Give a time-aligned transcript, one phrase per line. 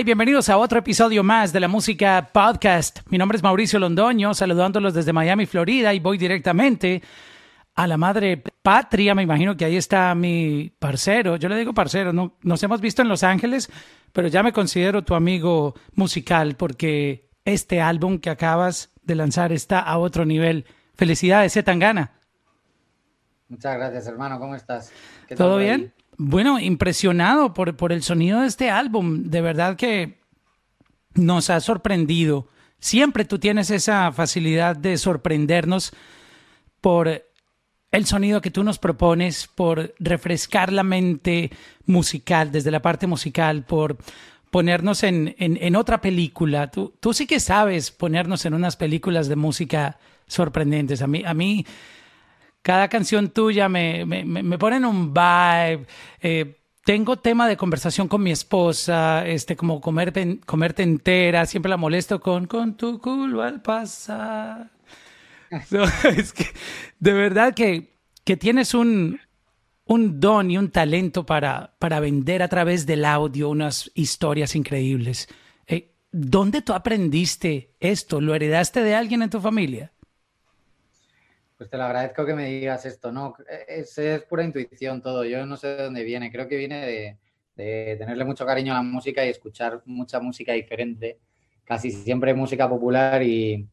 [0.00, 3.00] Y bienvenidos a otro episodio más de la Música Podcast.
[3.10, 7.02] Mi nombre es Mauricio Londoño, saludándolos desde Miami, Florida, y voy directamente
[7.74, 9.14] a la madre patria.
[9.14, 11.36] Me imagino que ahí está mi parcero.
[11.36, 13.70] Yo le digo parcero, no, nos hemos visto en Los Ángeles,
[14.14, 19.80] pero ya me considero tu amigo musical porque este álbum que acabas de lanzar está
[19.80, 20.64] a otro nivel.
[20.94, 22.12] Felicidades, Tangana.
[23.48, 24.38] Muchas gracias, hermano.
[24.38, 24.94] ¿Cómo estás?
[25.36, 25.92] ¿Todo bien?
[26.22, 29.30] Bueno, impresionado por, por el sonido de este álbum.
[29.30, 30.18] De verdad que
[31.14, 32.46] nos ha sorprendido.
[32.78, 35.94] Siempre tú tienes esa facilidad de sorprendernos
[36.82, 37.24] por
[37.90, 41.52] el sonido que tú nos propones, por refrescar la mente
[41.86, 43.96] musical, desde la parte musical, por
[44.50, 46.70] ponernos en, en, otra película.
[46.70, 49.96] Tú, tú sí que sabes ponernos en unas películas de música
[50.26, 51.00] sorprendentes.
[51.00, 51.64] A mí, a mí
[52.62, 55.86] cada canción tuya me, me, me ponen un vibe.
[56.20, 61.76] Eh, tengo tema de conversación con mi esposa, este, como comerte, comerte entera, siempre la
[61.76, 64.70] molesto con, con tu culo al pasar.
[66.16, 66.46] es que,
[66.98, 67.94] de verdad que,
[68.24, 69.20] que tienes un,
[69.84, 75.28] un don y un talento para, para vender a través del audio unas historias increíbles.
[75.66, 78.20] Eh, ¿Dónde tú aprendiste esto?
[78.20, 79.92] ¿Lo heredaste de alguien en tu familia?
[81.60, 83.34] Pues te lo agradezco que me digas esto, ¿no?
[83.68, 87.18] Es, es pura intuición todo, yo no sé de dónde viene, creo que viene
[87.54, 91.18] de, tenerle mucho cariño a la música y escuchar mucha música diferente,
[91.62, 93.68] casi siempre música popular y,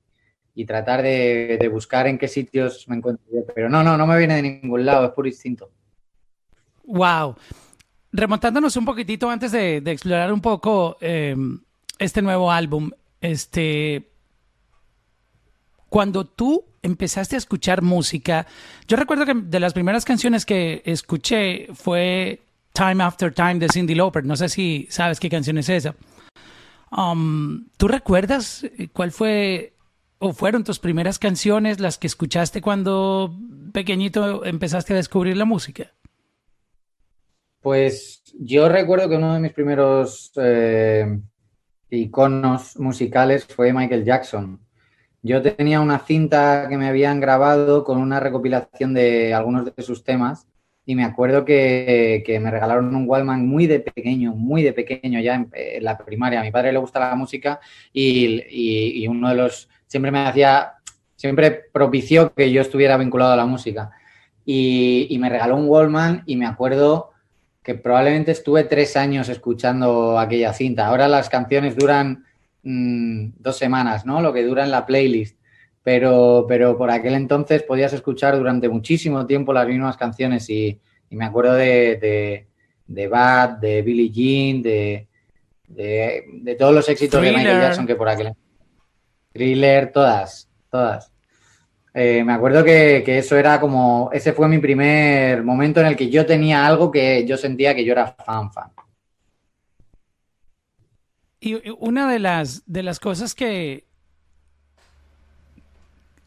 [0.67, 3.23] tratar de, buscar en qué sitios me encuentro
[3.55, 5.71] Pero no, no, no me viene de ningún lado, es puro instinto.
[6.83, 7.37] Wow.
[8.11, 11.37] Remontándonos un poquitito antes de, explorar un poco eh,
[11.97, 12.91] este nuevo álbum,
[13.21, 14.11] este,
[15.89, 18.47] cuando tú empezaste a escuchar música,
[18.87, 22.41] yo recuerdo que de las primeras canciones que escuché fue
[22.73, 24.25] Time After Time de Cindy Lauper.
[24.25, 25.95] No sé si sabes qué canción es esa.
[26.91, 29.73] Um, ¿Tú recuerdas cuál fue
[30.19, 33.35] o fueron tus primeras canciones las que escuchaste cuando
[33.73, 35.91] pequeñito empezaste a descubrir la música?
[37.61, 41.19] Pues yo recuerdo que uno de mis primeros eh,
[41.89, 44.59] iconos musicales fue Michael Jackson.
[45.27, 50.01] Yo tenía una cinta que me habían grabado con una recopilación de algunos de sus
[50.01, 50.47] temas
[50.85, 55.35] y me acuerdo que, me regalaron un Wallman muy de pequeño, muy de pequeño, ya
[55.35, 55.49] en,
[55.83, 56.39] la primaria.
[56.39, 57.59] A mi padre le gusta la música
[57.91, 60.75] y, uno de los, siempre me hacía,
[61.17, 63.91] siempre propició que yo estuviera vinculado a la música.
[64.45, 67.11] Y, me regaló un Wallman y me acuerdo
[67.61, 70.87] que probablemente estuve tres años escuchando aquella cinta.
[70.87, 72.23] Ahora las canciones duran
[72.63, 74.21] Mm, dos semanas, ¿no?
[74.21, 75.37] Lo que dura en la playlist.
[75.83, 80.79] Pero, pero por aquel entonces podías escuchar durante muchísimo tiempo las mismas canciones y,
[81.11, 82.45] me acuerdo de,
[82.85, 85.07] de, Bad, de Billie Jean, de,
[85.69, 88.33] de, todos los éxitos de Michael Jackson que por aquel
[89.31, 91.13] Thriller, todas, todas.
[91.93, 95.95] Eh, me acuerdo que, que, eso era como, ese fue mi primer momento en el
[95.95, 98.71] que yo tenía algo que yo sentía que yo era fan, fan.
[101.39, 103.85] Y una de las, de las cosas que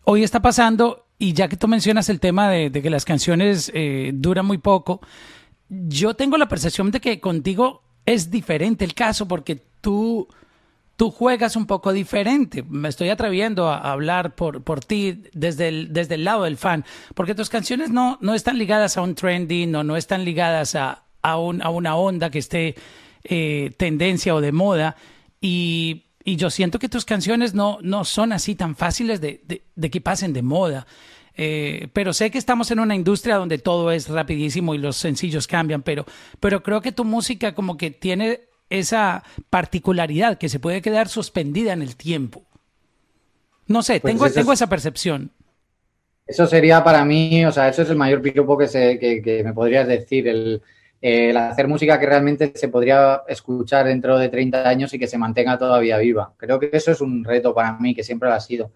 [0.04, 4.12] hoy está pasando, y ya que tú mencionas el tema de, que las canciones eh,
[4.14, 5.00] duran muy poco,
[5.68, 10.28] yo tengo la percepción de que contigo es diferente el caso porque tú,
[10.96, 12.64] tú juegas un poco diferente.
[12.68, 16.84] Me estoy atreviendo a hablar por, por ti desde el, desde el lado del fan,
[17.14, 21.04] porque tus canciones no, no están ligadas a un trending o no están ligadas a,
[21.22, 21.38] a, a
[21.70, 22.74] una onda que esté
[23.24, 24.96] eh, tendencia o de moda.
[25.40, 29.40] Y, yo siento que tus canciones no, no son así tan fáciles de,
[29.90, 30.86] que pasen de moda.
[31.36, 35.48] Eh, pero sé que estamos en una industria donde todo es rapidísimo y los sencillos
[35.48, 36.04] cambian, pero,
[36.38, 41.72] pero creo que tu música como que tiene esa particularidad que se puede quedar suspendida
[41.72, 42.44] en el tiempo.
[43.66, 45.32] No sé, pues tengo, tengo esa percepción.
[46.28, 49.52] Eso sería para mí, o sea, eso es el mayor piropo que, se, que me
[49.52, 50.62] podrías decir, el,
[51.00, 55.18] el hacer música que realmente se podría escuchar dentro de 30 años y que se
[55.18, 56.34] mantenga todavía viva.
[56.36, 58.72] Creo que eso es un reto para mí, que siempre lo ha sido.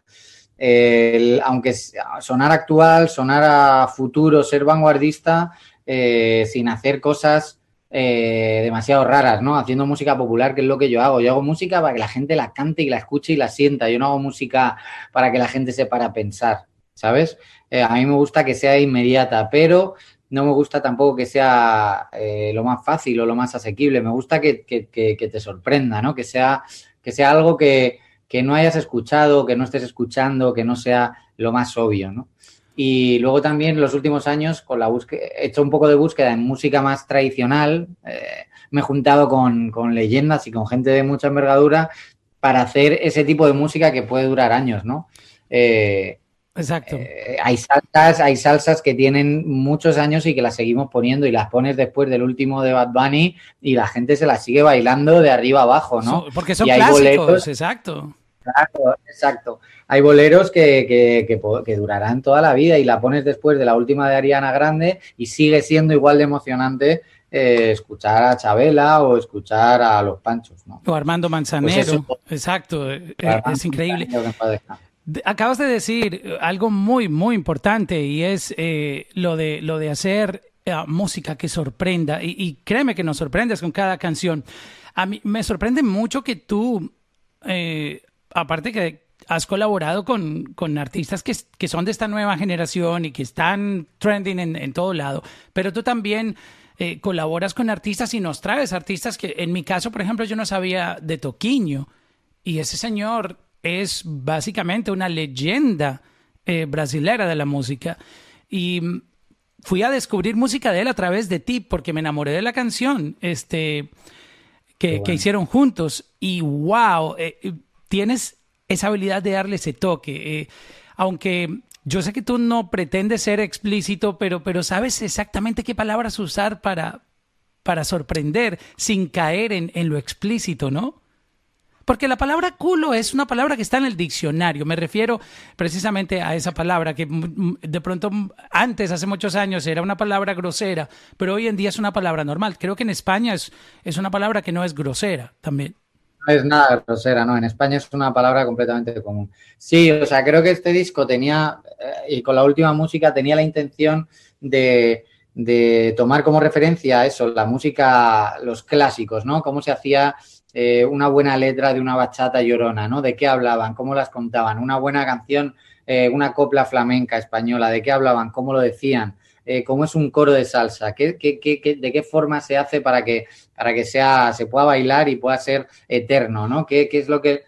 [1.44, 1.75] aunque
[2.21, 5.53] sonar actual, sonar a futuro, ser vanguardista,
[5.87, 7.61] eh, sin hacer cosas
[7.91, 9.56] eh, demasiado raras, ¿no?
[9.56, 11.21] Haciendo música popular, que es lo que yo hago.
[11.21, 13.88] Yo hago música para que la gente la cante y la escuche y la sienta.
[13.88, 14.76] Yo no hago música
[15.12, 17.38] para que la gente se para a pensar, ¿sabes?
[17.71, 19.94] Eh, a mí me gusta que sea inmediata, pero
[20.34, 24.02] no me gusta tampoco que sea eh, lo más fácil o lo más asequible.
[24.02, 26.12] Me gusta que, te sorprenda, ¿no?
[26.12, 26.64] Que sea,
[27.00, 28.00] que sea algo que,
[28.42, 32.26] no hayas escuchado, que no estés escuchando, que no sea lo más obvio, ¿no?
[32.75, 36.32] Y luego también los últimos años, con la búsqueda, he hecho un poco de búsqueda
[36.32, 37.87] en música más tradicional.
[38.04, 41.90] Eh, me he juntado con, con leyendas y con gente de mucha envergadura
[42.40, 45.06] para hacer ese tipo de música que puede durar años, ¿no?
[45.48, 46.19] Eh,
[46.56, 46.96] Exacto.
[46.96, 51.32] Eh, hay salsas, hay salsas que tienen muchos años y que las seguimos poniendo y
[51.32, 55.20] las pones después del último de Bad Bunny y la gente se las sigue bailando
[55.20, 56.26] de arriba abajo, ¿no?
[56.32, 58.14] porque son clásicos, exacto.
[58.40, 59.60] Claro, exacto.
[59.88, 63.74] Hay boleros que, que, que, durarán toda la vida y la pones después de la
[63.74, 69.16] última de Ariana Grande y sigue siendo igual de emocionante eh, escuchar a Chabela o
[69.16, 70.82] escuchar a Los Panchos, ¿no?
[70.86, 74.08] O Armando Manzanero, pues exacto, es increíble.
[75.24, 80.52] Acabas de decir algo muy, muy importante y es eh, lo, de, lo de hacer
[80.64, 82.22] eh, música que sorprenda.
[82.22, 84.44] Y, créeme que nos sorprendes con cada canción.
[84.94, 86.92] A mí me sorprende mucho que tú,
[87.44, 88.02] eh,
[88.34, 93.12] aparte que has colaborado con, con artistas que, que, son de esta nueva generación y
[93.12, 95.22] que están trending en, en todo lado,
[95.52, 96.36] pero tú también
[97.00, 100.44] colaboras con artistas y nos traes artistas que, en mi caso, por ejemplo, yo no
[100.44, 101.88] sabía de Toquiño.
[102.42, 106.02] Y ese señor es básicamente una leyenda
[106.46, 107.99] eh, brasilera de la música.
[108.49, 108.81] Y
[109.62, 112.52] fui a descubrir música de él a través de ti porque me enamoré de la
[112.52, 113.88] canción este,
[114.78, 116.14] que, hicieron juntos.
[116.20, 117.55] Y wow, eh,
[117.88, 118.37] tienes
[118.69, 120.40] esa habilidad de darle ese toque.
[120.40, 120.49] Eh,
[120.96, 126.19] aunque yo sé que tú no pretendes ser explícito, pero, pero sabes exactamente qué palabras
[126.19, 127.05] usar para,
[127.62, 131.03] para sorprender sin caer en, en lo explícito, ¿no?
[131.84, 134.64] Porque la palabra culo es una palabra que está en el diccionario.
[134.64, 135.20] Me refiero
[135.56, 138.10] precisamente a esa palabra que de pronto
[138.50, 142.25] antes, hace muchos años, era una palabra grosera, pero hoy en día es una palabra
[142.25, 142.56] normal.
[142.58, 143.52] Creo que en España es,
[143.82, 145.76] es una palabra que no es grosera también.
[146.26, 147.36] No es nada grosera, no.
[147.36, 149.30] En España es una palabra completamente común.
[149.58, 153.37] Sí, o sea, creo que este disco tenía, eh, y con la última música tenía
[153.37, 154.08] la intención
[154.40, 155.04] de,
[155.34, 159.42] de tomar como referencia eso, la música, los clásicos, ¿no?
[159.42, 160.14] Cómo se hacía
[160.54, 163.02] eh, una buena letra de una bachata llorona, ¿no?
[163.02, 163.74] ¿De qué hablaban?
[163.74, 164.60] ¿Cómo las contaban?
[164.60, 168.30] Una buena canción, eh, una copla flamenca española, ¿de qué hablaban?
[168.30, 169.16] ¿Cómo lo decían?
[169.44, 170.94] Eh, ¿Cómo es un coro de salsa?
[170.94, 174.64] ¿Qué, qué, qué, de qué forma se hace para que, para que sea, se pueda
[174.64, 176.64] bailar y pueda ser eterno, ¿no?
[176.64, 177.42] ¿Qué, es lo que...?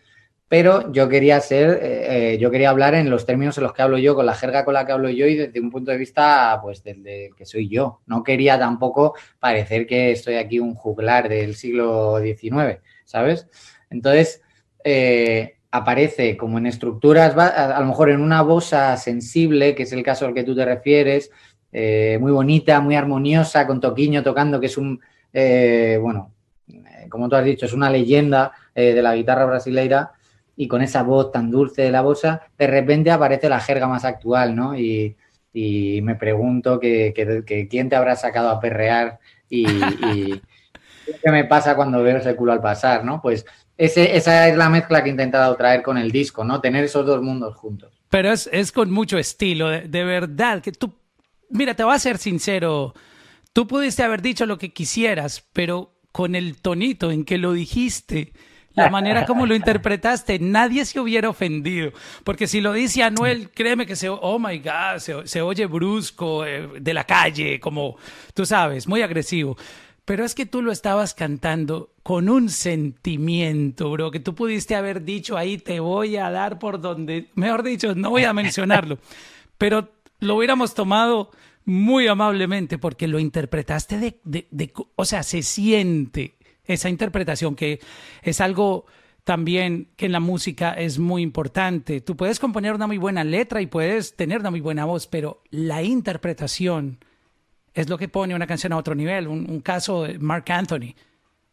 [0.48, 4.14] Pero yo quería ser, yo quería hablar en los términos en los que hablo yo,
[4.14, 6.84] con la jerga con la que hablo yo y desde un punto de vista, pues,
[6.84, 8.00] del que soy yo.
[8.06, 12.81] No quería tampoco parecer que estoy aquí un juglar del siglo XIX.
[13.06, 13.48] ¿sabes?
[13.88, 14.43] Entonces,
[14.84, 20.02] eh, aparece como en estructuras, a, lo mejor en una bosa sensible, que es el
[20.02, 21.31] caso al que tú te refieres,
[21.72, 25.00] eh, muy bonita, muy armoniosa, con Toquiño tocando, que es un,
[25.32, 26.32] eh, bueno,
[27.08, 30.12] como tú has dicho, es una leyenda de la guitarra brasileira,
[30.56, 34.04] y con esa voz tan dulce de la bosa, de repente aparece la jerga más
[34.04, 34.78] actual, ¿no?
[34.78, 35.16] Y,
[36.02, 39.18] me pregunto que, quién te habrá sacado a perrear
[39.48, 39.64] y
[41.22, 43.20] ¿Qué me pasa cuando veo ese culo al pasar, no?
[43.22, 46.60] Pues ese, esa es la mezcla que he intentado traer con el disco, ¿no?
[46.60, 47.92] Tener esos dos mundos juntos.
[48.08, 50.94] Pero es, es con mucho estilo, de, verdad, que tú,
[51.50, 52.94] mira, te voy a ser sincero,
[53.52, 58.32] tú pudiste haber dicho lo que quisieras, pero con el tonito en que lo dijiste,
[58.76, 61.93] la manera como lo interpretaste, nadie se hubiera ofendido.
[62.23, 66.45] Porque si lo dice Anuel, créeme que se, oh my God, se, se oye brusco,
[66.45, 67.97] eh, de la calle, como
[68.35, 69.56] tú sabes, muy agresivo.
[70.04, 75.02] Pero es que tú lo estabas cantando con un sentimiento, bro, que tú pudiste haber
[75.02, 78.99] dicho ahí, te voy a dar por donde, mejor dicho, no voy a mencionarlo,
[79.59, 79.88] pero
[80.21, 81.33] lo hubiéramos tomado
[81.64, 86.36] muy amablemente porque lo interpretaste de, de, de, o sea, se siente
[86.66, 87.80] esa interpretación que
[88.23, 88.87] es algo
[89.26, 92.00] también que en la música es muy importante.
[92.00, 95.42] Tú puedes componer una muy buena letra y puedes tener una muy buena voz, pero
[95.50, 96.99] la interpretación
[97.75, 99.26] es lo que pone una canción a otro nivel.
[99.26, 100.94] Un, caso de Mark Anthony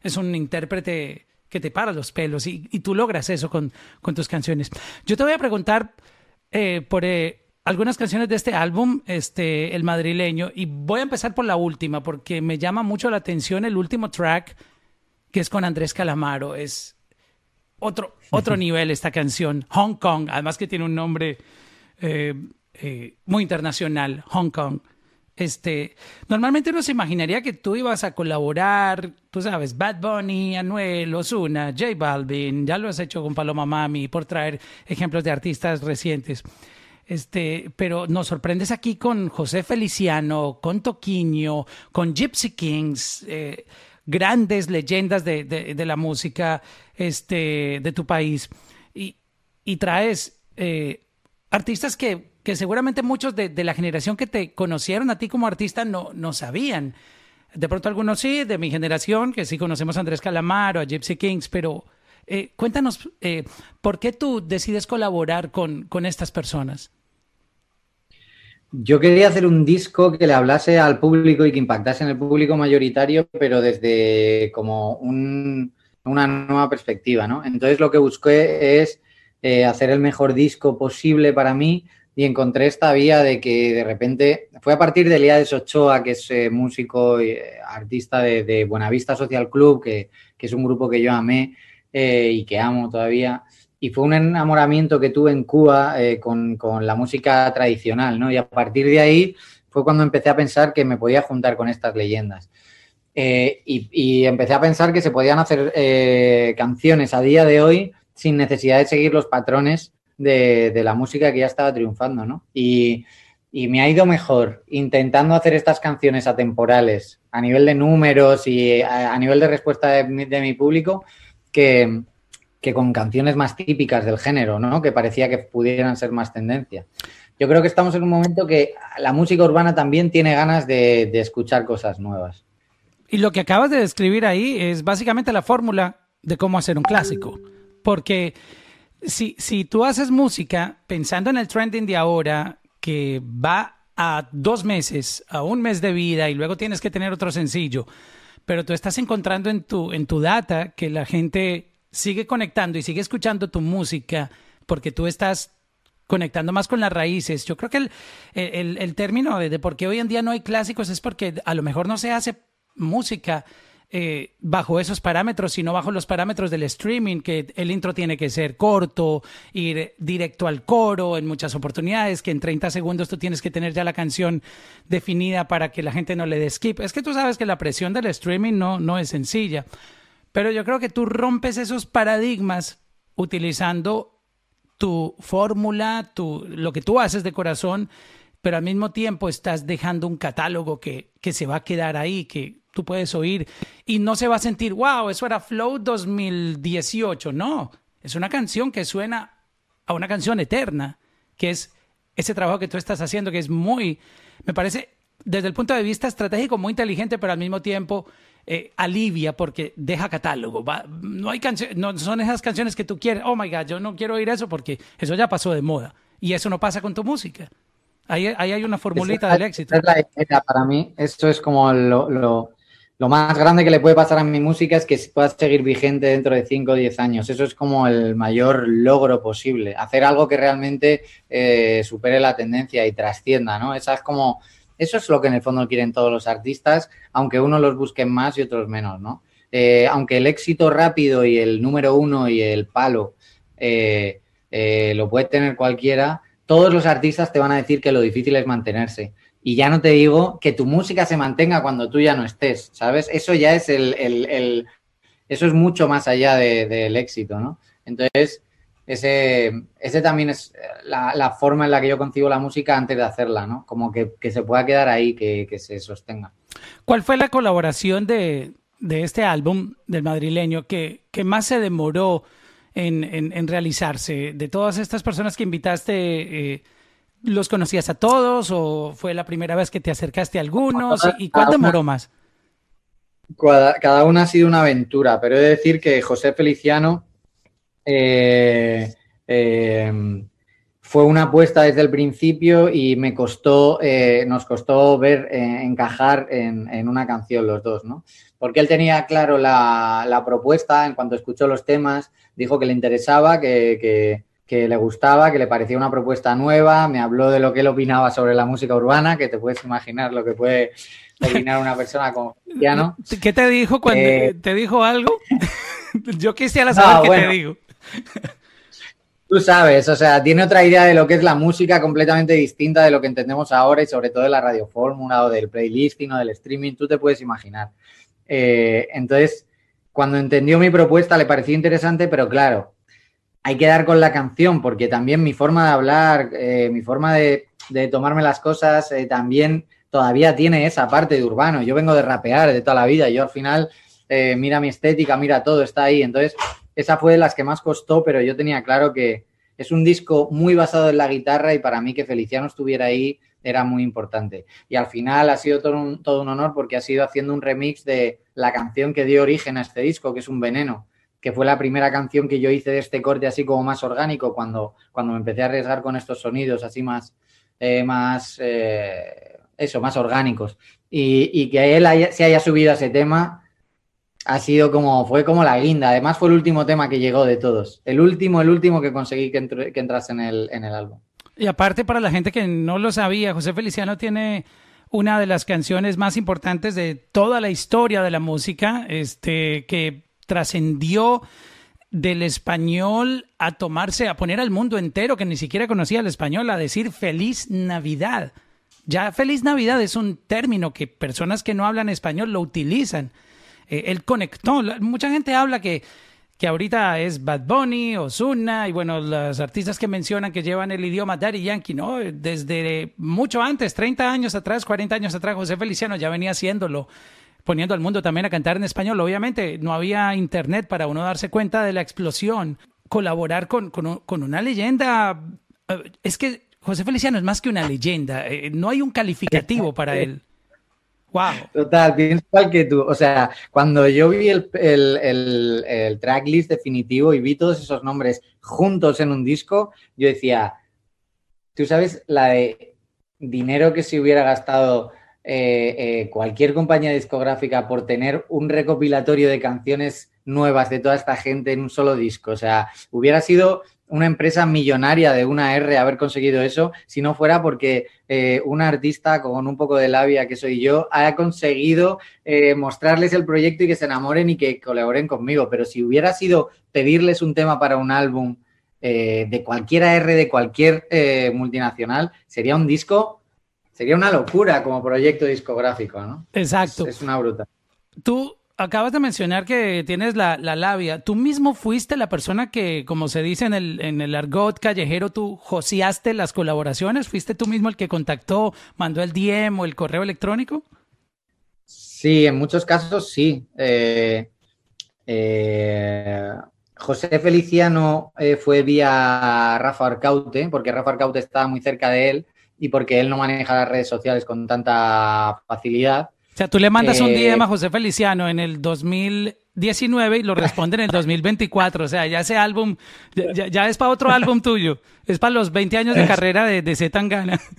[0.03, 4.27] es un intérprete que te para los pelos y, tú logras eso con, con, tus
[4.27, 4.69] canciones.
[5.07, 5.95] Yo te voy a preguntar
[6.51, 11.33] eh, por eh, algunas canciones de este álbum, este, El Madrileño, y voy a empezar
[11.33, 14.55] por la última porque me llama mucho la atención el último track
[15.33, 16.55] que es con Andrés Calamaro.
[16.55, 16.95] Es
[17.79, 21.39] otro, otro nivel esta canción, Hong Kong, además que tiene un nombre
[21.99, 22.33] eh,
[23.25, 24.79] muy internacional, Hong Kong.
[25.35, 25.95] Este,
[26.27, 31.73] normalmente uno se imaginaría que tú ibas a colaborar, tú sabes, Bad Bunny, Anuel, Ozuna,
[31.75, 36.43] J Balvin, ya lo has hecho con Paloma Mami, por traer ejemplos de artistas recientes.
[37.07, 43.65] Este, pero nos sorprendes aquí con José Feliciano, con Toquiño, con Gypsy Kings, eh,
[44.05, 46.61] grandes leyendas de, de, la música
[46.95, 48.49] este, de tu país.
[48.93, 49.15] Y,
[49.63, 51.05] y traes eh,
[51.49, 55.85] artistas que que seguramente muchos de, la generación que te conocieron a ti como artista
[55.85, 56.93] no, no sabían.
[57.53, 61.15] De pronto algunos sí, de mi generación, que sí conocemos a Andrés Calamaro, a Gypsy
[61.15, 61.85] Kings, pero
[62.27, 63.45] eh, cuéntanos, eh,
[63.81, 66.91] ¿por qué tú decides colaborar con, con estas personas?
[68.75, 72.17] Yo quería hacer un disco que le hablase al público y que impactase en el
[72.17, 77.45] público mayoritario, pero desde como una nueva perspectiva, ¿no?
[77.45, 78.99] Entonces lo que busqué es
[79.43, 83.83] eh, hacer el mejor disco posible para mí y encontré esta vía de que de
[83.83, 88.65] repente fue a partir de Eliades Ochoa, que es eh, músico y eh, artista de,
[88.65, 91.55] Buenavista Social Club, que, es un grupo que yo amé
[91.93, 93.43] y que amo todavía
[93.83, 98.31] y fue un enamoramiento que tuve en Cuba eh, con, la música tradicional, ¿no?
[98.31, 99.35] Y a partir de ahí
[99.69, 102.49] fue cuando empecé a pensar que me podía juntar con estas leyendas.
[103.13, 107.91] Eh, y, empecé a pensar que se podían hacer eh, canciones a día de hoy
[108.13, 112.45] sin necesidad de seguir los patrones de, la música que ya estaba triunfando, ¿no?
[112.53, 113.05] Y,
[113.51, 119.19] me ha ido mejor intentando hacer estas canciones atemporales a nivel de números y a,
[119.19, 121.03] nivel de respuesta de mi público
[121.51, 122.03] que,
[122.63, 124.81] que con canciones más típicas del género, ¿no?
[124.81, 126.85] Que parecía que pudieran ser más tendencia.
[127.37, 131.11] Yo creo que estamos en un momento que la música urbana también tiene ganas de,
[131.13, 132.45] escuchar cosas nuevas.
[133.09, 136.85] Y lo que acabas de describir ahí es básicamente la fórmula de cómo hacer un
[136.85, 137.37] clásico.
[137.83, 138.33] Porque
[139.01, 144.63] si, si tú haces música pensando en el trending de ahora, que va a dos
[144.63, 147.85] meses, a un mes de vida y luego tienes que tener otro sencillo,
[148.45, 152.81] pero tú estás encontrando en tu, en tu data que la gente sigue conectando y
[152.81, 154.29] sigue escuchando tu música
[154.65, 155.51] porque tú estás
[156.07, 157.45] conectando más con las raíces.
[157.45, 157.89] Yo creo que
[158.33, 161.53] el, el, término de, por qué hoy en día no hay clásicos es porque a
[161.53, 162.35] lo mejor no se hace
[162.75, 163.45] música
[163.95, 168.31] eh, bajo esos parámetros, sino bajo los parámetros del streaming, que el intro tiene que
[168.31, 169.21] ser corto,
[169.53, 173.71] ir directo al coro en muchas oportunidades, que en 30 segundos tú tienes que tener
[173.71, 174.41] ya la canción
[174.89, 176.79] definida para que la gente no le dé skip.
[176.79, 179.65] Es que tú sabes que la presión del streaming no, no es sencilla.
[180.33, 182.83] Pero yo creo que tú rompes esos paradigmas
[183.15, 184.19] utilizando
[184.77, 187.89] tu fórmula, tu, lo que tú haces de corazón,
[188.41, 192.25] pero al mismo tiempo estás dejando un catálogo que, que se va a quedar ahí,
[192.25, 193.47] que tú puedes oír
[193.85, 197.31] y no se va a sentir, wow, eso era Flow 2018.
[197.31, 197.71] No,
[198.01, 199.37] es una canción que suena
[199.85, 200.99] a una canción eterna,
[201.37, 201.73] que es
[202.15, 203.99] ese trabajo que tú estás haciendo, que es muy,
[204.45, 204.89] me parece,
[205.23, 208.07] desde el punto de vista estratégico, muy inteligente, pero al mismo tiempo
[208.45, 210.63] eh, alivia porque deja catálogo.
[211.01, 211.41] no hay
[211.75, 214.49] no son esas canciones que tú quieres, oh my God, yo no quiero oír eso
[214.49, 215.95] porque eso ya pasó de moda.
[216.19, 217.49] Y eso no pasa con tu música.
[218.07, 219.75] Ahí, ahí hay una formulita del éxito.
[220.45, 222.51] para mí, esto es como lo, lo,
[222.97, 226.07] lo, más grande que le puede pasar a mi música es que pueda seguir vigente
[226.07, 227.29] dentro de 5 o 10 años.
[227.29, 229.75] Eso es como el mayor logro posible.
[229.75, 233.73] Hacer algo que realmente eh, supere la tendencia y trascienda, ¿no?
[233.73, 234.41] Esa es como
[234.83, 238.11] eso es lo que en el fondo quieren todos los artistas, aunque unos los busquen
[238.11, 239.23] más y otros menos, ¿no?
[239.51, 243.13] Eh, aunque el éxito rápido y el número uno y el palo
[243.55, 248.01] eh, eh, lo puede tener cualquiera, todos los artistas te van a decir que lo
[248.01, 249.13] difícil es mantenerse.
[249.43, 252.71] Y ya no te digo que tu música se mantenga cuando tú ya no estés,
[252.73, 253.09] ¿sabes?
[253.11, 254.65] Eso ya es el,
[255.29, 257.59] eso es mucho más allá del éxito, ¿no?
[257.85, 258.41] Entonces,
[258.85, 263.03] ese, ese también es la, forma en la que yo concibo la música antes de
[263.03, 263.65] hacerla, ¿no?
[263.65, 266.33] Como que, se pueda quedar ahí, que, se sostenga.
[266.85, 268.53] ¿Cuál fue la colaboración de,
[268.89, 272.23] este álbum del madrileño que, más se demoró
[272.73, 274.33] en, realizarse?
[274.33, 276.63] De todas estas personas que invitaste, eh,
[277.23, 281.07] ¿los conocías a todos o fue la primera vez que te acercaste a algunos?
[281.19, 282.09] ¿Y cuál demoró más?
[283.39, 287.05] Cada, cada una ha sido una aventura, pero he de decir que José Feliciano
[287.85, 288.93] eh,
[289.27, 290.27] em,
[290.93, 296.27] fue una apuesta desde el principio y me costó, eh, nos costó ver eh, encajar
[296.29, 298.03] en, una canción los dos, ¿no?
[298.37, 303.39] Porque él tenía claro la, propuesta, en cuanto escuchó los temas, dijo que le interesaba,
[303.39, 307.67] que, le gustaba, que le parecía una propuesta nueva, me habló de lo que él
[307.67, 310.73] opinaba sobre la música urbana, que te puedes imaginar lo que puede
[311.19, 312.95] opinar una persona como Cristiano.
[313.19, 315.17] ¿Qué te dijo cuando te dijo algo?
[316.19, 317.57] Yo quisiera saber qué te dijo.
[319.33, 322.83] Tú sabes, o sea, tiene otra idea de lo que es la música completamente distinta
[322.83, 326.19] de lo que entendemos ahora y sobre todo de la radiofórmula o del playlisting o
[326.19, 327.71] del streaming, tú te puedes imaginar.
[328.27, 329.47] Eh, entonces,
[329.91, 332.73] cuando entendió mi propuesta le pareció interesante, pero claro,
[333.41, 337.15] hay que dar con la canción porque también mi forma de hablar, eh, mi forma
[337.15, 337.47] de,
[337.91, 341.63] tomarme las cosas eh, también todavía tiene esa parte de urbano.
[341.63, 343.69] Yo vengo de rapear de toda la vida, yo al final,
[344.37, 346.03] mira mi estética, mira todo, está ahí.
[346.03, 346.35] Entonces,
[346.75, 349.25] esa fue de las que más costó, pero yo tenía claro que,
[349.57, 353.19] es un disco muy basado en la guitarra y para mí que Feliciano estuviera ahí
[353.43, 354.45] era muy importante.
[354.69, 357.41] Y al final ha sido todo un, todo un honor porque ha sido haciendo un
[357.41, 360.87] remix de la canción que dio origen a este disco, que es Un Veneno,
[361.19, 364.33] que fue la primera canción que yo hice de este corte así como más orgánico
[364.33, 367.13] cuando, cuando me empecé a arriesgar con estos sonidos así más,
[367.59, 370.57] eh, más eh, eso, más orgánicos.
[370.89, 373.42] Y, que él se haya subido a ese tema
[374.25, 375.89] ha sido como, fue como la guinda.
[375.89, 377.81] Además fue el último tema que llegó de todos.
[377.85, 379.37] El último, el último que conseguí que,
[379.75, 380.99] entrase en el, en el álbum.
[381.35, 384.45] Y aparte, para la gente que no lo sabía, José Feliciano tiene
[384.89, 390.03] una de las canciones más importantes de toda la historia de la música, este, que
[390.27, 391.23] trascendió
[391.89, 396.49] del español a tomarse, a poner al mundo entero que ni siquiera conocía el español,
[396.49, 398.33] a decir feliz Navidad.
[398.85, 403.11] Ya feliz Navidad es un término que personas que no hablan español lo utilizan.
[403.73, 405.81] Eh, él conectó, mucha gente habla que
[406.37, 410.83] que ahorita es Bad Bunny, Ozuna y bueno, los artistas que mencionan que llevan el
[410.83, 411.99] idioma Daddy Yankee, ¿no?
[411.99, 416.87] Desde mucho antes, 30 años atrás, 40 años atrás, José Feliciano ya venía haciéndolo,
[417.45, 418.99] poniendo al mundo también a cantar en español.
[418.99, 422.57] Obviamente no había internet para uno darse cuenta de la explosión,
[422.89, 425.21] colaborar con, con, una leyenda.
[425.69, 429.73] Eh, es que José Feliciano es más que una leyenda, eh, no hay un calificativo
[429.73, 430.21] para él.
[431.53, 432.81] Total, pienso igual que tú.
[432.81, 438.21] O sea, cuando yo vi el, el, el, tracklist definitivo y vi todos esos nombres
[438.41, 440.55] juntos en un disco, yo decía,
[441.53, 442.75] tú sabes la de
[443.19, 444.91] dinero que se hubiera gastado
[445.23, 451.15] eh, eh, cualquier compañía discográfica por tener un recopilatorio de canciones nuevas de toda esta
[451.15, 452.31] gente en un solo disco.
[452.31, 457.13] O sea, hubiera sido una empresa millonaria de una R haber conseguido eso, si no
[457.13, 461.97] fuera porque eh, un artista con un poco de labia que soy yo ha conseguido
[462.23, 465.49] eh, mostrarles el proyecto y que se enamoren y que colaboren conmigo.
[465.49, 468.35] Pero si hubiera sido pedirles un tema para un álbum
[468.81, 470.87] eh, de cualquier R, de cualquier
[471.33, 473.23] multinacional, sería un disco,
[473.71, 476.27] sería una locura como proyecto discográfico, ¿no?
[476.33, 476.85] Exacto.
[476.85, 477.47] Es, es una bruta.
[478.03, 480.99] Tú acabas de mencionar que tienes la, labia.
[480.99, 485.09] ¿Tú mismo fuiste la persona que, como se dice en el, en el argot callejero,
[485.09, 487.07] tú joseaste las colaboraciones?
[487.07, 490.63] ¿Fuiste tú mismo el que contactó, mandó el DM o el correo electrónico?
[491.65, 493.47] Sí, en muchos casos sí.
[493.57, 494.29] Eh,
[495.05, 496.31] eh,
[496.75, 502.27] José Feliciano eh, fue vía Rafa Arcaute, porque Rafa Arcaute estaba muy cerca de él
[502.57, 506.09] y porque él no maneja las redes sociales con tanta facilidad.
[506.33, 510.23] O sea, tú le mandas un DM a eh, José Feliciano en el 2019 y
[510.23, 511.85] lo responde en el 2024.
[511.85, 512.75] O sea, ya ese álbum,
[513.13, 514.79] ya, es para otro álbum tuyo.
[515.05, 517.39] Es para los 20 años de carrera de, de Zetangana.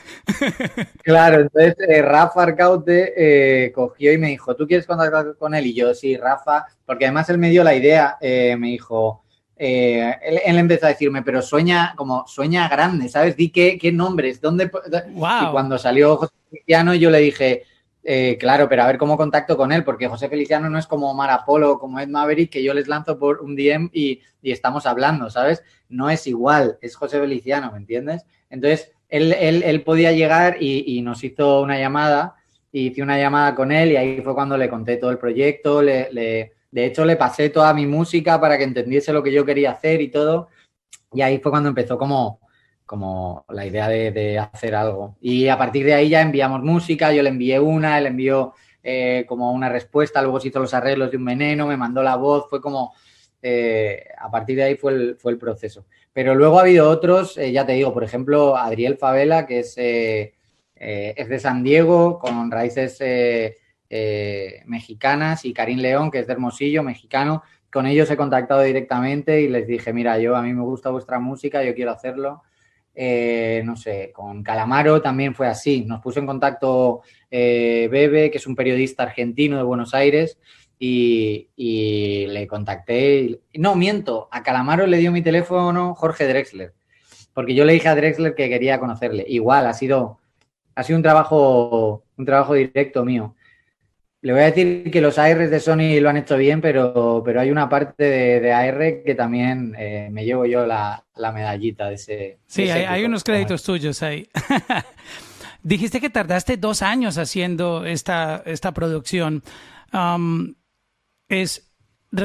[1.04, 5.66] Claro, entonces eh, Rafa Arcaute eh, cogió y me dijo, ¿tú quieres contactar con él?
[5.66, 9.22] Y yo, sí, Rafa, porque además él me dio la idea, me dijo,
[9.54, 13.36] él, empezó a decirme, pero sueña, como sueña grande, ¿sabes?
[13.36, 14.64] Di qué, qué nombres, dónde...
[14.64, 17.64] Y cuando salió José Feliciano yo le dije
[18.06, 21.10] eh, claro, pero a ver cómo contacto con él, porque José Feliciano no es como
[21.10, 24.84] Omar Apolo o como Ed Maverick, que yo les lanzo por un DM y, estamos
[24.84, 25.62] hablando, ¿sabes?
[25.88, 28.26] No es igual, es José Feliciano, ¿me entiendes?
[28.50, 32.34] Entonces, él, podía llegar y, nos hizo una llamada,
[32.70, 35.80] y hice una llamada con él y ahí fue cuando le conté todo el proyecto,
[35.80, 39.70] le, de hecho le pasé toda mi música para que entendiese lo que yo quería
[39.70, 40.48] hacer y todo,
[41.12, 42.40] y ahí fue cuando empezó como
[42.86, 45.16] como la idea de, hacer algo.
[45.20, 49.24] Y a partir de ahí ya enviamos música, yo le envié una, él envió eh,
[49.26, 52.46] como una respuesta, luego se hizo los arreglos de un veneno, me mandó la voz,
[52.50, 52.94] fue como,
[53.40, 55.86] eh, a partir de ahí fue el, fue el proceso.
[56.12, 59.74] Pero luego ha habido otros, eh, ya te digo, por ejemplo, Adriel Favela, que es,
[59.76, 62.98] es de San Diego, con raíces
[64.66, 67.42] mexicanas, y Karim León, que es de Hermosillo, mexicano.
[67.72, 71.18] Con ellos he contactado directamente y les dije, mira, yo a mí me gusta vuestra
[71.18, 72.42] música, yo quiero hacerlo.
[72.94, 75.84] Eh, no sé, con Calamaro también fue así.
[75.84, 80.38] Nos puso en contacto eh, Bebe, que es un periodista argentino de Buenos Aires,
[80.78, 83.40] y, le contacté.
[83.54, 86.74] no, miento, a Calamaro le dio mi teléfono Jorge Drexler,
[87.32, 89.24] porque yo le dije a Drexler que quería conocerle.
[89.28, 90.18] Igual, ha sido,
[90.74, 93.34] ha sido un trabajo, un trabajo directo mío.
[94.24, 97.42] Le voy a decir que los ARs de Sony lo han hecho bien, pero, pero
[97.42, 98.04] hay una parte
[98.40, 102.38] de, AR que también eh, me llevo yo la, medallita de ese.
[102.46, 104.26] Sí, hay, unos créditos tuyos ahí.
[105.62, 109.42] Dijiste que tardaste dos años haciendo esta, esta producción.
[111.28, 111.70] es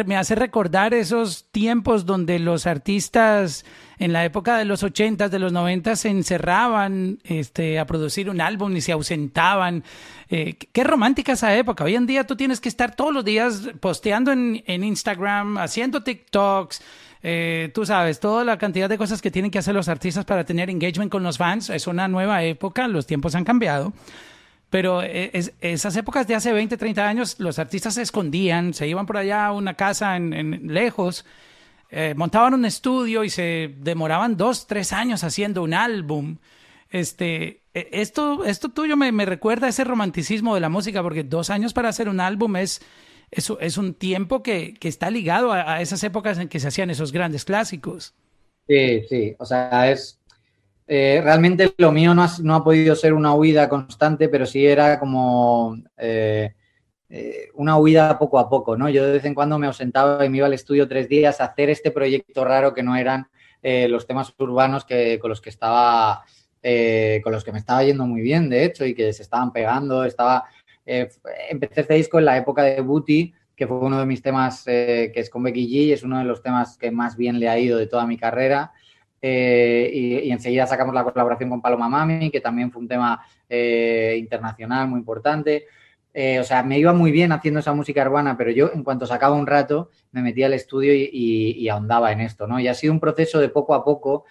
[0.06, 3.66] me hace recordar esos tiempos donde los artistas
[3.98, 8.40] en la época de los 80, de los 90 se encerraban este, a producir un
[8.40, 9.84] álbum y se ausentaban.
[10.30, 11.84] Eh, qué romántica esa época.
[11.84, 16.82] Hoy en día tú tienes que estar todos los días posteando en, Instagram, haciendo TikToks,
[17.24, 20.46] eh, tú sabes, toda la cantidad de cosas que tienen que hacer los artistas para
[20.46, 21.72] tener engagement con los fans.
[21.72, 23.92] Es una nueva época, los tiempos han cambiado.
[24.70, 29.08] Pero eh, esas épocas de hace 20, 30 años, los artistas se escondían, se iban
[29.08, 31.26] por allá a una casa en, lejos,
[31.89, 36.38] eh, montaban un estudio y se demoraban dos, tres años haciendo un álbum.
[36.92, 41.24] Este, e, esto, esto tuyo me, me recuerda a ese romanticismo de la música, porque
[41.24, 42.82] dos años para hacer un álbum es,
[43.32, 46.89] es, es un tiempo que, que está ligado a, esas épocas en que se hacían
[46.89, 48.13] esos grandes clásicos.
[48.68, 50.20] Sí, sí, o sea, es,
[50.88, 54.65] eh, realmente lo mío no ha, no ha, podido ser una huida constante, pero sí
[54.65, 56.54] era como eh,
[57.10, 58.88] eh, una huida poco a poco, ¿no?
[58.88, 61.46] Yo de vez en cuando me ausentaba y me iba al estudio tres días a
[61.46, 63.28] hacer este proyecto raro que no eran
[63.63, 66.24] eh, los temas urbanos que, con los que estaba,
[66.62, 69.52] eh, con los que me estaba yendo muy bien, de hecho, y que se estaban
[69.52, 70.04] pegando.
[70.04, 70.45] Estaba,
[70.86, 75.12] empecé este disco en la época de Booty, que fue uno de mis temas que
[75.13, 77.60] es con Becky G, y es uno de los temas que más bien le ha
[77.60, 78.72] ido de toda mi carrera.
[79.22, 84.15] Eh, y, enseguida sacamos la colaboración con Paloma Mami, que también fue un tema eh,
[84.17, 85.65] internacional muy importante.
[86.13, 89.06] Eh, o sea, me iba muy bien haciendo esa música urbana, pero yo en cuanto
[89.06, 92.60] sacaba un rato me metía al estudio y, y, ahondaba en esto, ¿no?
[92.60, 94.26] Y ha sido un proceso de poco a poco,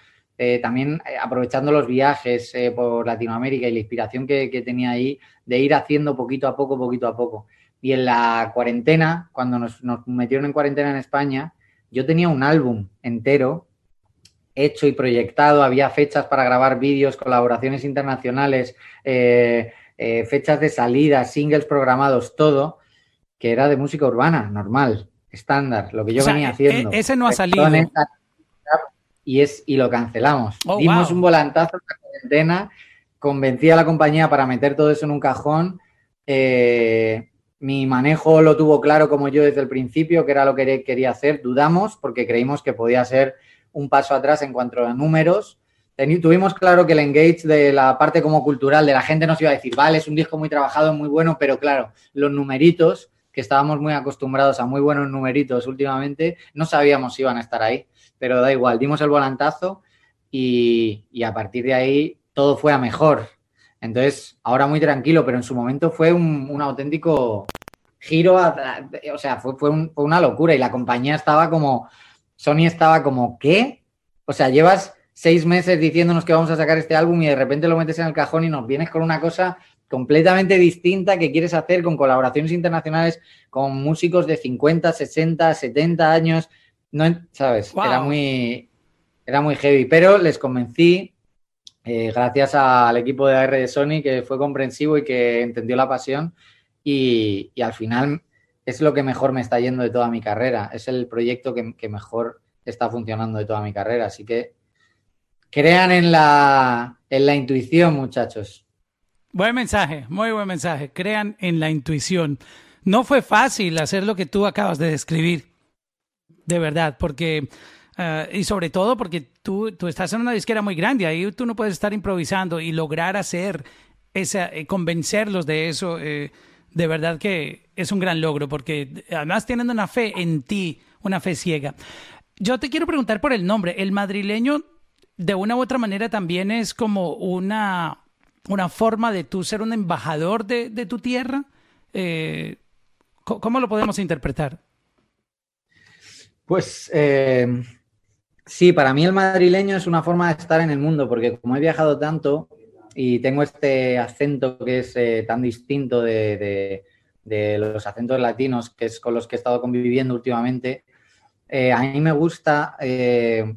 [0.63, 5.75] también aprovechando los viajes por Latinoamérica y la inspiración que, que, tenía ahí, de ir
[5.75, 7.47] haciendo poquito a poco, poquito a poco.
[7.81, 11.55] Y en la cuarentena, cuando nos, nos metieron en cuarentena en España,
[11.91, 13.69] yo tenía un álbum entero
[14.59, 18.75] hecho y proyectado, había fechas para grabar vídeos, colaboraciones internacionales,
[19.05, 22.79] eh, eh, fechas de salida, singles programados, todo,
[23.39, 26.91] que era de música urbana, normal, estándar, lo que yo venía e, haciendo.
[26.91, 27.69] ese no ha salido.
[29.29, 30.57] Y, es, y lo cancelamos.
[30.67, 32.71] Oh, Dimos un volantazo en la cuarentena,
[33.19, 35.79] convencí a la compañía para meter todo eso en un cajón.
[36.27, 40.83] Eh, mi manejo lo tuvo claro como yo desde el principio, que era lo que
[40.83, 41.43] quería hacer.
[41.43, 43.35] Dudamos porque creímos que podía ser
[43.73, 45.59] un paso atrás en cuanto a números.
[46.23, 49.51] Tuvimos claro que el engage de la parte como cultural de la gente nos iba
[49.51, 53.43] a decir, vale, es un disco muy trabajado, muy bueno, pero claro, los numeritos, que
[53.43, 57.87] estábamos muy acostumbrados a muy buenos numeritos últimamente, no sabíamos si iban a estar ahí,
[58.19, 59.83] pero da igual, dimos el volantazo
[60.31, 63.29] y, a partir de ahí todo fue a mejor.
[63.81, 67.47] Entonces, ahora muy tranquilo, pero en su momento fue un, auténtico
[67.99, 71.89] giro, o sea, fue, fue, fue, una locura y la compañía estaba como,
[72.37, 73.83] Sony estaba como, ¿qué?
[74.25, 77.67] O sea, llevas seis meses diciéndonos que vamos a sacar este álbum y de repente
[77.67, 81.55] lo metes en el cajón y nos vienes con una cosa completamente distinta que quieres
[81.55, 86.49] hacer con colaboraciones internacionales con músicos de 50, 60, 70 años.
[86.93, 87.73] No, ¿sabes?
[87.75, 88.71] Era muy
[89.27, 91.15] era muy heavy, pero les convencí
[91.85, 95.89] eh, gracias al equipo de AR de Sony que fue comprensivo y que entendió la
[95.89, 96.35] pasión
[96.83, 98.23] y, y al final
[98.69, 100.69] es lo que mejor me está yendo de toda mi carrera.
[100.71, 104.05] Es el proyecto que, mejor está funcionando de toda mi carrera.
[104.05, 104.57] Así que
[105.49, 108.67] crean en la, en la intuición, muchachos.
[109.33, 110.91] Buen mensaje, muy buen mensaje.
[110.93, 112.39] Crean en la intuición.
[112.85, 115.48] No fue fácil hacer lo que tú acabas de describir,
[116.49, 117.47] de verdad, porque,
[117.99, 121.45] eh, y sobre todo porque tú, tú estás en una disquera muy grande, ahí tú
[121.45, 123.65] no puedes estar improvisando y lograr hacer
[124.15, 125.99] esa, eh, convencerlos de eso.
[126.01, 126.33] Eh,
[126.73, 131.21] de verdad que es un gran logro, porque además tienen una fe en ti, una
[131.21, 131.75] fe ciega.
[132.39, 133.75] Yo te quiero preguntar por el nombre.
[133.77, 134.65] El madrileño,
[135.19, 138.05] de una u otra manera, también es como una,
[138.49, 141.45] una forma de tú ser un embajador de, tu tierra.
[143.25, 144.68] ¿Cómo lo podemos interpretar?
[146.49, 147.47] Pues eh,
[148.47, 151.55] sí, para mí el madrileño es una forma de estar en el mundo, porque como
[151.55, 152.49] he viajado tanto,
[152.95, 156.85] y tengo este acento que es eh, tan distinto de,
[157.59, 160.87] los acentos latinos, que es con los que he estado conviviendo últimamente.
[161.47, 163.55] Eh, a mí me gusta eh,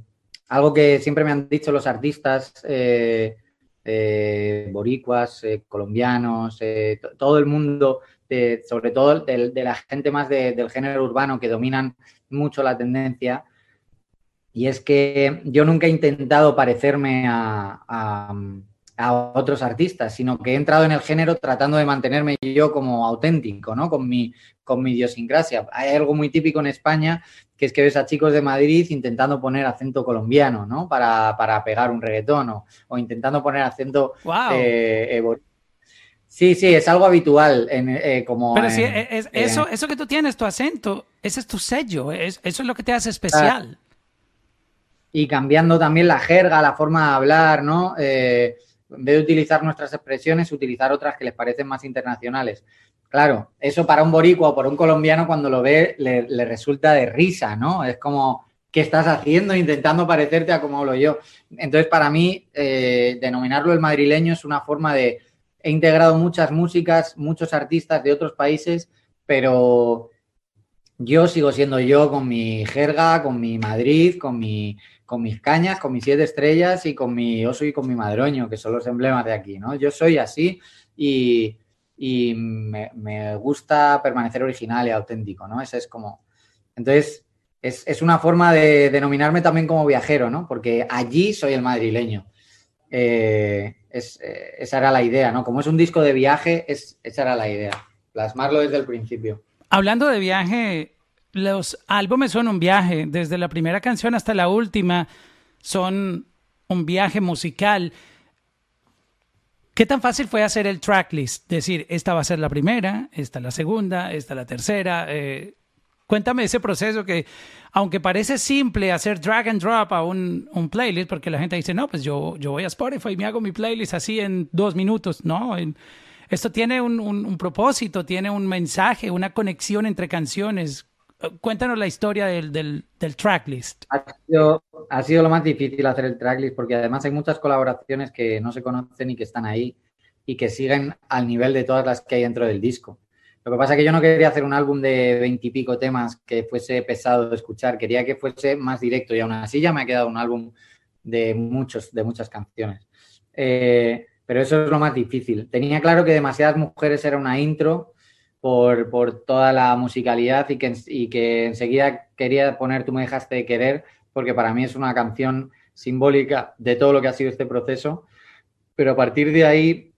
[0.50, 2.54] algo que siempre me han dicho los artistas,
[4.74, 6.60] boricuas, colombianos,
[7.18, 8.02] todo el mundo,
[8.68, 11.96] sobre todo de, la gente más del género urbano que dominan
[12.32, 13.44] mucho la tendencia.
[14.54, 18.26] Y es que yo nunca he intentado parecerme a
[19.02, 23.06] a otros artistas, sino que he entrado en el género tratando de mantenerme yo como
[23.06, 23.90] auténtico, ¿no?
[23.90, 25.68] Con mi, con mi idiosincrasia.
[25.72, 27.24] Hay algo muy típico en España,
[27.58, 30.88] que es que ves a chicos de Madrid intentando poner acento colombiano, ¿no?
[30.88, 32.50] Para, pegar un reggaetón
[32.88, 34.14] o, intentando poner acento...
[34.54, 35.22] Eh,
[36.32, 37.68] sí, sí, es algo habitual.
[37.70, 41.48] En, eh, como Pero sí, es, eso, eso que tú tienes, tu acento, ese es
[41.48, 43.78] tu sello, es, eso es lo que te hace especial.
[45.12, 47.96] Y cambiando también la jerga, la forma de hablar, ¿no?
[47.98, 48.56] Eh,
[48.90, 52.64] en vez de utilizar nuestras expresiones, utilizar otras que les parecen más internacionales.
[53.12, 57.08] Claro, eso para un boricua o para un colombiano cuando lo ve le, resulta de
[57.08, 57.84] risa, ¿no?
[57.84, 61.20] Es como, ¿qué estás haciendo intentando parecerte a cómo hablo yo?
[61.58, 65.20] Entonces, para mí, eh, denominarlo el madrileño es una forma de...
[65.64, 68.90] He integrado muchas músicas, muchos artistas de otros países,
[69.26, 70.10] pero
[70.98, 75.80] yo sigo siendo yo con mi jerga, con mi Madrid, con, mi, con mis cañas,
[75.80, 78.86] con mis siete estrellas y con mi oso y con mi madroño, que son los
[78.88, 79.76] emblemas de aquí, ¿no?
[79.76, 80.60] Yo soy así
[80.96, 81.58] y,
[82.36, 85.62] me, gusta permanecer original y auténtico, ¿no?
[85.62, 86.24] Ese es como...
[86.76, 87.26] Entonces,
[87.62, 90.48] es, una forma de denominarme también como viajero, ¿no?
[90.48, 92.26] Porque allí soy el madrileño.
[92.90, 95.44] Eh, eh, esa era la idea, ¿no?
[95.44, 97.72] Como es un disco de viaje, es, esa era la idea.
[98.14, 99.42] Plasmarlo desde el principio.
[99.70, 100.96] Hablando de viaje,
[101.32, 103.06] los álbumes son un viaje.
[103.08, 105.08] Desde la primera canción hasta la última
[105.60, 106.28] son
[106.68, 107.94] un viaje musical.
[109.74, 111.48] ¿Qué tan fácil fue hacer el tracklist?
[111.50, 115.06] Decir, esta va a ser la primera, esta la segunda, esta la tercera.
[115.08, 115.56] Eh,
[116.12, 117.26] Cuéntame ese proceso que,
[117.72, 121.88] aunque parece simple hacer drag and drop a un, playlist, porque la gente dice, no,
[121.88, 125.24] pues yo, yo voy a Spotify y me hago mi playlist así en dos minutos.
[125.24, 125.56] No,
[126.28, 130.86] esto tiene un, propósito, tiene un mensaje, una conexión entre canciones.
[131.40, 133.86] Cuéntanos la historia del, del, del tracklist.
[133.88, 138.12] Ha sido, ha sido lo más difícil hacer el tracklist porque además hay muchas colaboraciones
[138.12, 139.78] que no se conocen y que están ahí
[140.26, 143.00] y que siguen al nivel de todas las que hay dentro del disco.
[143.44, 146.44] Lo que pasa es que yo no quería hacer un álbum de veintipico temas que
[146.44, 149.86] fuese pesado de escuchar, quería que fuese más directo y aún así ya me ha
[149.86, 150.52] quedado un álbum
[151.04, 152.88] de, muchos, de muchas canciones.
[153.34, 155.50] Eh, pero eso es lo más difícil.
[155.50, 157.94] Tenía claro que Demasiadas Mujeres era una intro
[158.40, 163.46] por, toda la musicalidad y que, y que enseguida quería poner Tú me dejaste de
[163.46, 167.46] querer, porque para mí es una canción simbólica de todo lo que ha sido este
[167.46, 168.06] proceso.
[168.76, 169.91] Pero a partir de ahí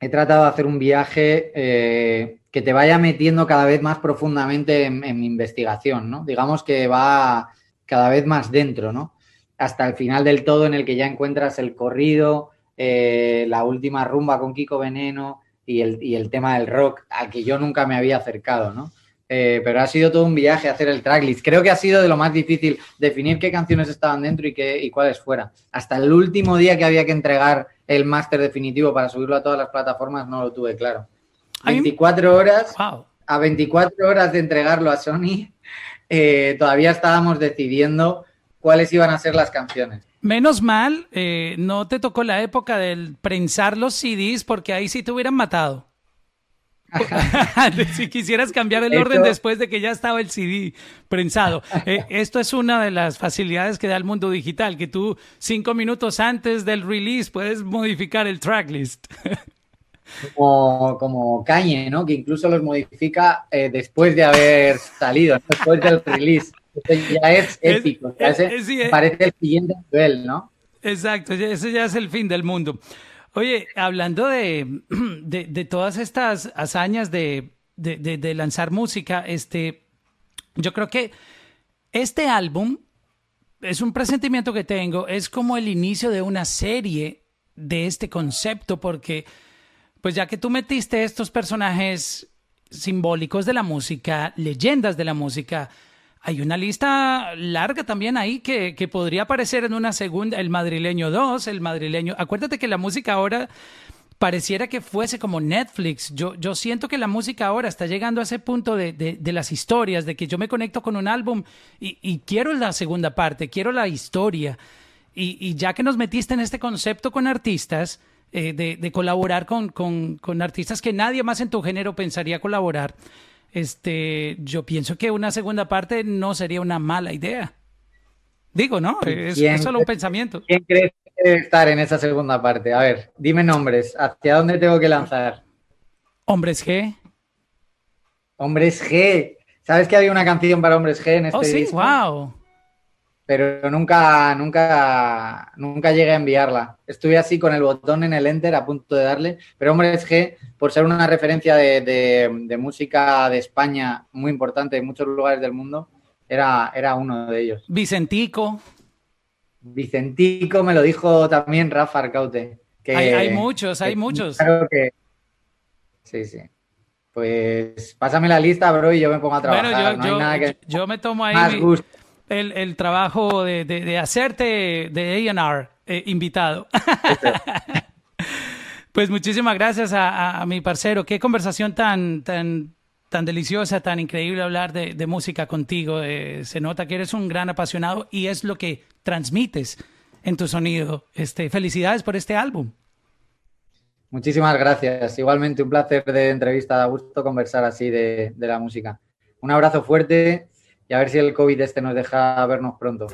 [0.00, 4.84] he tratado de hacer un viaje eh, que te vaya metiendo cada vez más profundamente
[4.84, 6.24] en, mi investigación, ¿no?
[6.24, 7.50] Digamos que va
[7.86, 9.14] cada vez más dentro, ¿no?
[9.58, 14.04] Hasta el final del todo en el que ya encuentras el corrido, eh, la última
[14.04, 18.18] rumba con Kiko Veneno y el, tema del rock, al que yo nunca me había
[18.18, 18.92] acercado, ¿no?
[19.28, 21.42] Eh, pero ha sido todo un viaje hacer el tracklist.
[21.42, 24.82] Creo que ha sido de lo más difícil definir qué canciones estaban dentro y, qué,
[24.82, 25.50] y cuáles fuera.
[25.72, 29.58] Hasta el último día que había que entregar el máster definitivo para subirlo a todas
[29.58, 31.06] las plataformas no lo tuve claro.
[31.64, 32.74] 24 horas,
[33.26, 35.50] a 24 horas de entregarlo a Sony,
[36.10, 38.24] eh, todavía estábamos decidiendo
[38.60, 40.06] cuáles iban a ser las canciones.
[40.20, 45.02] Menos mal, eh, no te tocó la época del prensar los CDs porque ahí sí
[45.02, 45.86] te hubieran matado.
[47.94, 50.74] si quisieras cambiar el orden después de que ya estaba el CD
[51.08, 51.62] prensado.
[51.86, 55.74] Eh, esto es una de las facilidades que da el mundo digital, que tú cinco
[55.74, 59.06] minutos antes del release puedes modificar el tracklist.
[60.34, 62.04] como, como Kanye, ¿no?
[62.04, 66.52] Que incluso los modifica eh, después de haber salido, después del release.
[66.88, 68.88] ya es épico, eh.
[68.90, 70.50] parece el siguiente nivel, ¿no?
[70.82, 72.78] Exacto, ese ya es el fin del mundo.
[73.34, 74.80] Oye, hablando de,
[75.48, 79.86] de, todas estas hazañas de, de, lanzar música, este,
[80.54, 81.10] yo creo que
[81.92, 82.78] este álbum
[83.60, 87.24] es un presentimiento que tengo, es como el inicio de una serie
[87.56, 89.24] de este concepto, porque
[90.00, 92.28] pues ya que tú metiste estos personajes
[92.70, 95.70] simbólicos de la música, leyendas de la música,
[96.26, 101.46] hay una lista larga también ahí que, podría aparecer en una segunda, el madrileño 2,
[101.48, 102.14] el madrileño.
[102.18, 103.48] Acuérdate que la música ahora
[104.18, 106.14] pareciera que fuese como Netflix.
[106.14, 109.52] Yo, yo siento que la música ahora está llegando a ese punto de, de, las
[109.52, 111.44] historias, de que yo me conecto con un álbum
[111.78, 114.58] y, y quiero la segunda parte, quiero la historia.
[115.14, 118.00] Y, y ya que nos metiste en este concepto con artistas,
[118.36, 122.96] eh, de, colaborar con, con, artistas que nadie más en tu género pensaría colaborar,
[123.54, 127.54] este, yo pienso que una segunda parte no sería una mala idea.
[128.52, 128.98] Digo, ¿no?
[129.06, 130.42] Es, solo un pensamiento.
[130.46, 132.72] ¿Quién crees que debe estar en esa segunda parte?
[132.72, 133.96] A ver, dime nombres.
[133.98, 135.42] ¿Hacia dónde tengo que lanzar?
[136.24, 136.96] Hombres G.
[138.36, 139.36] Hombres G.
[139.62, 142.43] ¿Sabes que había una canción para Hombres G en este Oh, sí, wow
[143.26, 146.78] pero nunca, nunca, nunca llegué a enviarla.
[146.86, 150.04] Estuve así con el botón en el enter a punto de darle, pero hombre, es
[150.04, 155.52] que por ser una referencia de, música de España muy importante en muchos lugares del
[155.52, 155.88] mundo,
[156.28, 157.64] era, era uno de ellos.
[157.68, 158.60] Vicentico.
[159.60, 162.60] Vicentico me lo dijo también Rafa Arcaute.
[162.82, 164.36] Que, hay, muchos, hay muchos.
[164.36, 164.92] Claro que...
[166.02, 166.38] Sí, sí.
[167.12, 169.96] Pues pásame la lista, bro, y yo me pongo a trabajar.
[169.96, 171.34] Bueno, yo, yo, me tomo ahí
[172.28, 176.66] el, trabajo de, de, hacerte de AR eh, invitado.
[178.92, 181.04] pues muchísimas gracias a, mi parcero.
[181.04, 182.74] Qué conversación tan, tan
[183.10, 186.02] tan deliciosa, tan increíble hablar de, música contigo.
[186.02, 189.78] Eh, se nota que eres un gran apasionado y es lo que transmites
[190.24, 191.04] en tu sonido.
[191.14, 192.72] Este, felicidades por este álbum.
[194.10, 195.16] Muchísimas gracias.
[195.18, 196.76] Igualmente un placer de entrevista.
[196.76, 198.98] Da gusto conversar así de, de la música.
[199.40, 200.48] Un abrazo fuerte
[200.88, 203.06] y a ver si el COVID este nos deja vernos pronto.